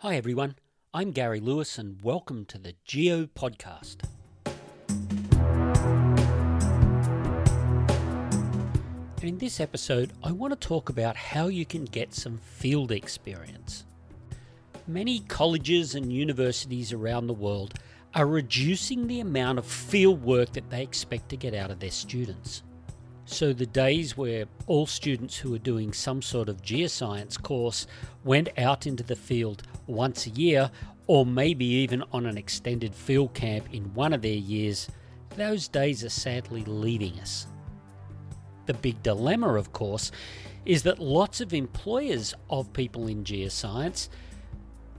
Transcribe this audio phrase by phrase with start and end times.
[0.00, 0.56] Hi, everyone.
[0.92, 4.06] I'm Gary Lewis, and welcome to the Geo Podcast.
[9.16, 12.92] And in this episode, I want to talk about how you can get some field
[12.92, 13.86] experience.
[14.86, 17.72] Many colleges and universities around the world
[18.14, 21.90] are reducing the amount of field work that they expect to get out of their
[21.90, 22.62] students.
[23.28, 27.88] So, the days where all students who are doing some sort of geoscience course
[28.22, 30.70] went out into the field once a year,
[31.08, 34.88] or maybe even on an extended field camp in one of their years,
[35.30, 37.48] those days are sadly leaving us.
[38.66, 40.12] The big dilemma, of course,
[40.64, 44.08] is that lots of employers of people in geoscience,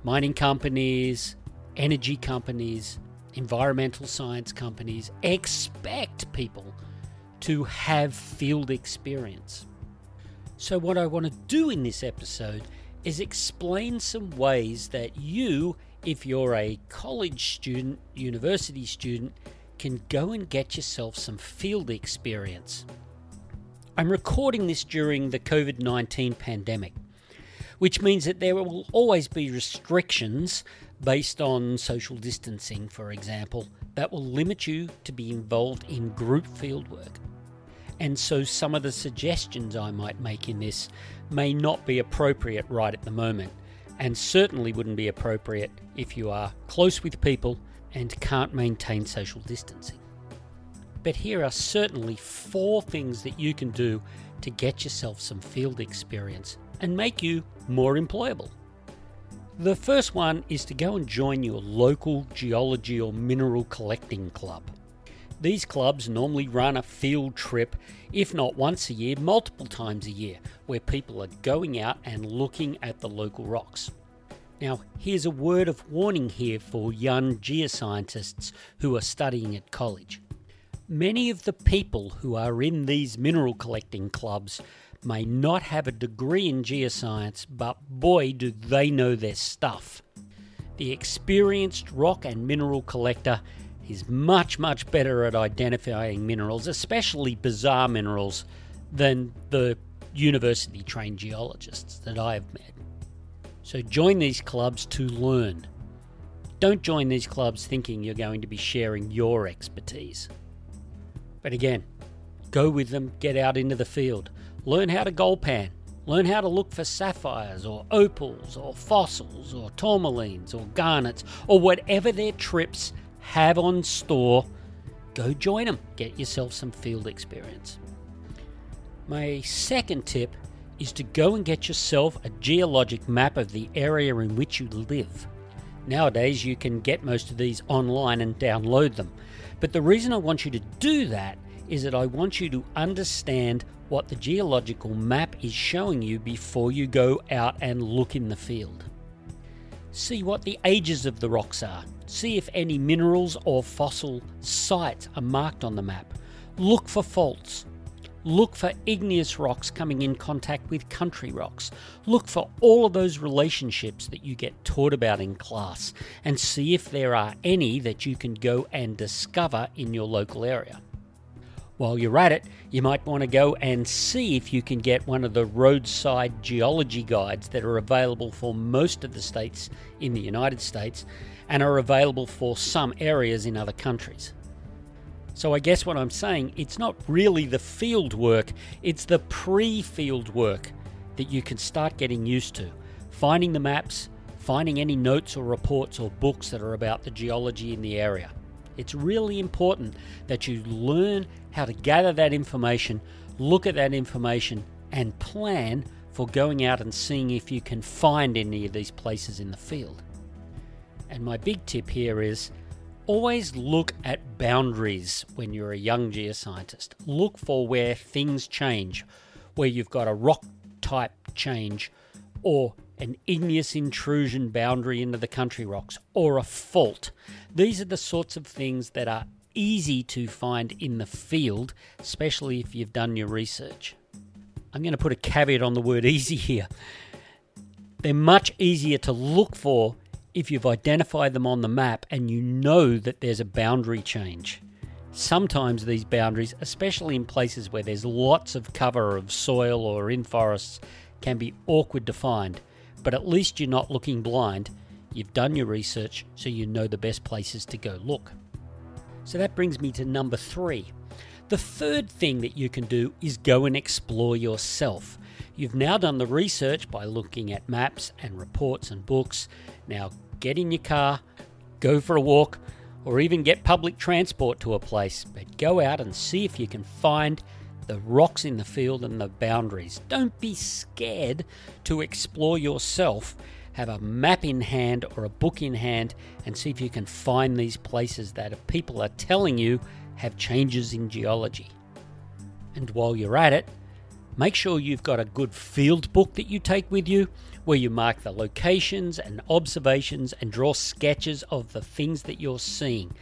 [0.03, 1.37] mining companies,
[1.77, 2.99] energy companies,
[3.35, 6.73] environmental science companies, expect people
[7.41, 9.65] to have field experience.
[10.57, 12.63] So, what I want to do in this episode
[13.03, 19.33] is explain some ways that you, if you're a college student, university student,
[19.77, 22.85] can go and get yourself some field experience.
[23.97, 26.93] I'm recording this during the COVID 19 pandemic,
[27.79, 30.63] which means that there will always be restrictions
[31.03, 36.47] based on social distancing, for example, that will limit you to be involved in group
[36.47, 37.15] fieldwork.
[37.99, 40.89] And so some of the suggestions I might make in this
[41.29, 43.51] may not be appropriate right at the moment,
[43.99, 47.59] and certainly wouldn't be appropriate if you are close with people
[47.93, 49.99] and can't maintain social distancing.
[51.03, 54.01] But here are certainly four things that you can do
[54.41, 58.49] to get yourself some field experience and make you more employable.
[59.59, 64.63] The first one is to go and join your local geology or mineral collecting club.
[65.41, 67.75] These clubs normally run a field trip,
[68.13, 72.25] if not once a year, multiple times a year, where people are going out and
[72.25, 73.91] looking at the local rocks.
[74.59, 80.21] Now, here's a word of warning here for young geoscientists who are studying at college.
[80.89, 84.61] Many of the people who are in these mineral collecting clubs
[85.07, 90.03] may not have a degree in geoscience, but boy, do they know their stuff.
[90.75, 93.39] The experienced rock and mineral collector
[93.87, 98.43] is much, much better at identifying minerals, especially bizarre minerals,
[98.91, 99.77] than the
[100.13, 102.73] university trained geologists that I have met.
[103.63, 105.65] So join these clubs to learn.
[106.59, 110.27] Don't join these clubs thinking you're going to be sharing your expertise.
[111.41, 111.83] But again,
[112.51, 114.31] go with them, get out into the field.
[114.67, 115.69] Learn how to gold pan.
[116.07, 121.57] Learn how to look for sapphires or opals or fossils or tourmalines or garnets or
[121.57, 122.91] whatever their trips
[123.21, 124.45] have on store.
[125.13, 125.79] Go join them.
[125.95, 127.79] Get yourself some field experience.
[129.07, 130.35] My second tip
[130.79, 134.67] is to go and get yourself a geologic map of the area in which you
[134.67, 135.27] live.
[135.87, 139.13] Nowadays, you can get most of these online and download them.
[139.61, 141.37] But the reason I want you to do that
[141.67, 146.71] is that I want you to understand what the geological map is showing you before
[146.71, 148.83] you go out and look in the field.
[149.91, 151.83] See what the ages of the rocks are.
[152.05, 156.13] See if any minerals or fossil sites are marked on the map.
[156.57, 157.65] Look for faults.
[158.23, 161.71] Look for igneous rocks coming in contact with country rocks.
[162.05, 165.93] Look for all of those relationships that you get taught about in class
[166.25, 170.43] and see if there are any that you can go and discover in your local
[170.43, 170.81] area.
[171.77, 175.05] While you're at it, you might want to go and see if you can get
[175.05, 179.69] one of the roadside geology guides that are available for most of the states
[179.99, 181.05] in the United States
[181.47, 184.33] and are available for some areas in other countries.
[185.35, 189.83] So, I guess what I'm saying, it's not really the field work, it's the pre
[189.83, 190.71] field work
[191.15, 192.71] that you can start getting used to.
[193.11, 197.71] Finding the maps, finding any notes or reports or books that are about the geology
[197.71, 198.31] in the area.
[198.77, 199.95] It's really important
[200.27, 203.01] that you learn how to gather that information,
[203.39, 208.37] look at that information, and plan for going out and seeing if you can find
[208.37, 210.01] any of these places in the field.
[211.09, 212.51] And my big tip here is
[213.05, 216.89] always look at boundaries when you're a young geoscientist.
[217.05, 219.05] Look for where things change,
[219.55, 220.43] where you've got a rock
[220.81, 221.91] type change
[222.43, 227.11] or an igneous intrusion boundary into the country rocks, or a fault.
[227.53, 232.59] These are the sorts of things that are easy to find in the field, especially
[232.59, 233.95] if you've done your research.
[234.73, 236.67] I'm going to put a caveat on the word easy here.
[238.01, 239.95] They're much easier to look for
[240.33, 244.61] if you've identified them on the map and you know that there's a boundary change.
[245.11, 250.23] Sometimes these boundaries, especially in places where there's lots of cover of soil or in
[250.23, 250.79] forests,
[251.21, 252.61] can be awkward to find
[253.07, 254.69] but at least you're not looking blind
[255.13, 258.33] you've done your research, so you know the best places to go look.
[259.23, 260.87] So that brings me to number three.
[261.47, 265.17] The third thing that you can do is go and explore yourself.
[265.55, 269.47] You've now done the research by looking at maps and reports and books.
[269.87, 270.09] Now
[270.41, 271.21] get in your car,
[271.79, 272.59] go for a walk,
[273.05, 276.67] or even get public transport to a place, but go out and see if you
[276.67, 277.41] can find
[277.87, 280.01] the rocks in the field and the boundaries.
[280.09, 281.45] Don't be scared
[281.85, 283.35] to explore yourself.
[283.73, 286.13] Have a map in hand or a book in hand
[286.45, 289.79] and see if you can find these places that people are telling you
[290.15, 291.67] have changes in geology.
[292.75, 293.67] And while you're at it,
[294.35, 297.27] make sure you've got a good field book that you take with you
[297.65, 302.59] where you mark the locations and observations and draw sketches of the things that you're
[302.59, 303.13] seeing.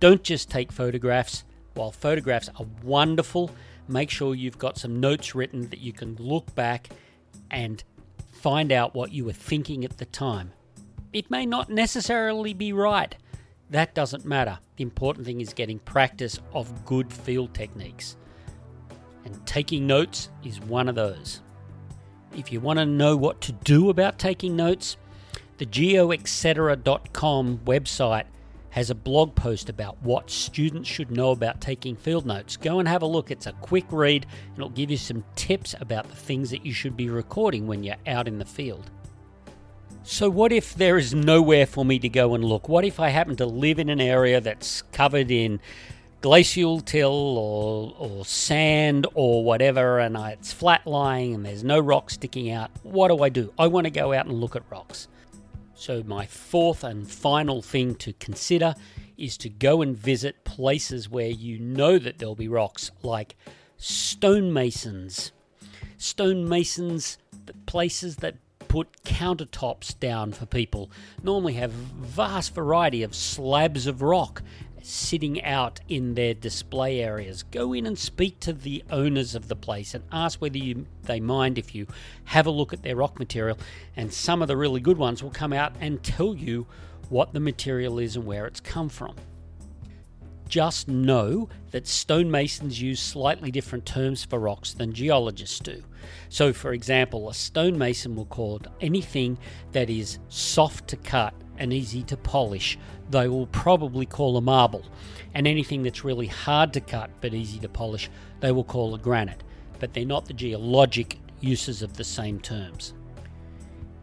[0.00, 1.44] Don't just take photographs.
[1.74, 3.50] While photographs are wonderful,
[3.88, 6.88] make sure you've got some notes written that you can look back
[7.50, 7.82] and
[8.32, 10.52] find out what you were thinking at the time.
[11.12, 13.14] It may not necessarily be right.
[13.70, 14.58] That doesn't matter.
[14.76, 18.16] The important thing is getting practice of good field techniques.
[19.24, 21.40] And taking notes is one of those.
[22.36, 24.96] If you want to know what to do about taking notes,
[25.58, 28.24] the geoetcetera.com website
[28.76, 32.58] has a blog post about what students should know about taking field notes.
[32.58, 33.30] Go and have a look.
[33.30, 36.74] It's a quick read and it'll give you some tips about the things that you
[36.74, 38.90] should be recording when you're out in the field.
[40.02, 42.68] So, what if there is nowhere for me to go and look?
[42.68, 45.58] What if I happen to live in an area that's covered in
[46.20, 52.10] glacial till or, or sand or whatever, and it's flat lying and there's no rock
[52.10, 53.54] sticking out, what do I do?
[53.58, 55.08] I want to go out and look at rocks.
[55.78, 58.74] So, my fourth and final thing to consider
[59.18, 63.36] is to go and visit places where you know that there'll be rocks, like
[63.78, 65.32] stonemasons.
[65.98, 67.18] Stonemasons,
[67.66, 68.36] places that
[68.68, 70.90] put countertops down for people,
[71.22, 74.42] normally have vast variety of slabs of rock
[74.86, 77.42] sitting out in their display areas.
[77.42, 81.18] Go in and speak to the owners of the place and ask whether you, they
[81.18, 81.86] mind if you
[82.24, 83.58] have a look at their rock material.
[83.96, 86.66] And some of the really good ones will come out and tell you
[87.08, 89.16] what the material is and where it's come from.
[90.48, 95.82] Just know that stonemasons use slightly different terms for rocks than geologists do.
[96.28, 99.38] So, for example, a stonemason will call anything
[99.72, 102.78] that is soft to cut and easy to polish,
[103.10, 104.84] they will probably call a marble.
[105.34, 108.10] And anything that's really hard to cut but easy to polish,
[108.40, 109.42] they will call a granite.
[109.78, 112.94] But they're not the geologic uses of the same terms.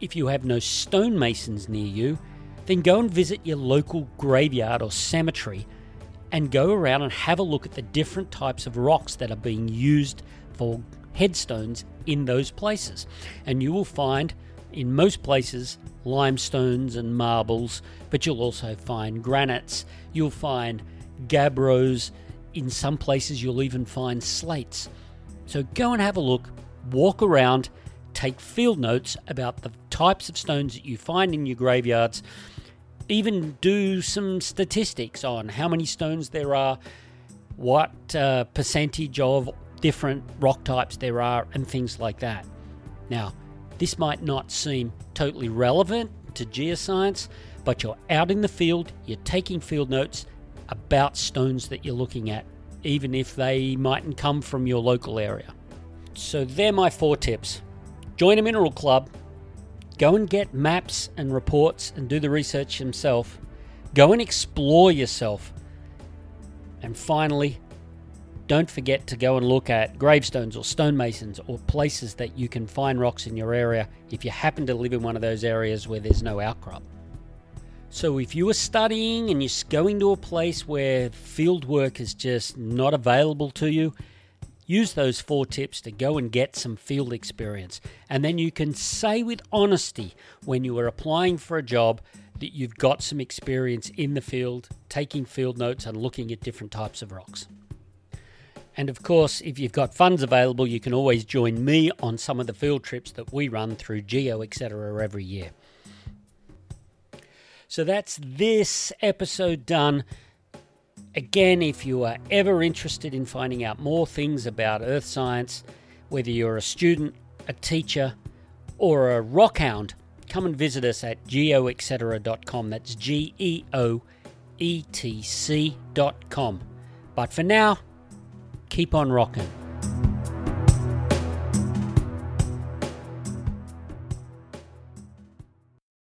[0.00, 2.18] If you have no stonemasons near you,
[2.66, 5.66] then go and visit your local graveyard or cemetery
[6.32, 9.36] and go around and have a look at the different types of rocks that are
[9.36, 10.22] being used
[10.54, 10.80] for
[11.12, 13.06] headstones in those places.
[13.46, 14.34] And you will find
[14.74, 20.82] in most places limestones and marbles, but you'll also find granites, you'll find
[21.26, 22.10] gabbros,
[22.54, 24.88] in some places you'll even find slates.
[25.46, 26.48] So go and have a look,
[26.90, 27.68] walk around,
[28.12, 32.22] take field notes about the types of stones that you find in your graveyards,
[33.08, 36.78] even do some statistics on how many stones there are,
[37.56, 39.50] what uh, percentage of
[39.80, 42.46] different rock types there are, and things like that.
[43.10, 43.34] Now,
[43.78, 47.28] this might not seem totally relevant to geoscience,
[47.64, 50.26] but you're out in the field, you're taking field notes
[50.68, 52.44] about stones that you're looking at,
[52.82, 55.52] even if they mightn't come from your local area.
[56.14, 57.62] So, they're my four tips.
[58.16, 59.10] Join a mineral club,
[59.98, 63.40] go and get maps and reports and do the research yourself,
[63.94, 65.52] go and explore yourself,
[66.82, 67.58] and finally,
[68.46, 72.66] don't forget to go and look at gravestones or stonemasons or places that you can
[72.66, 75.88] find rocks in your area if you happen to live in one of those areas
[75.88, 76.82] where there's no outcrop.
[77.88, 82.12] So, if you are studying and you're going to a place where field work is
[82.12, 83.94] just not available to you,
[84.66, 87.80] use those four tips to go and get some field experience.
[88.10, 92.00] And then you can say with honesty when you are applying for a job
[92.40, 96.72] that you've got some experience in the field, taking field notes and looking at different
[96.72, 97.46] types of rocks.
[98.76, 102.40] And of course, if you've got funds available, you can always join me on some
[102.40, 105.50] of the field trips that we run through Geo, etc., every year.
[107.68, 110.04] So that's this episode done.
[111.14, 115.62] Again, if you are ever interested in finding out more things about earth science,
[116.08, 117.14] whether you're a student,
[117.46, 118.14] a teacher,
[118.78, 119.94] or a rockhound,
[120.28, 122.70] come and visit us at geoetcetera.com.
[122.70, 124.02] That's G E O
[124.58, 126.60] E T C.com.
[127.14, 127.78] But for now,
[128.74, 129.63] keep on rocking.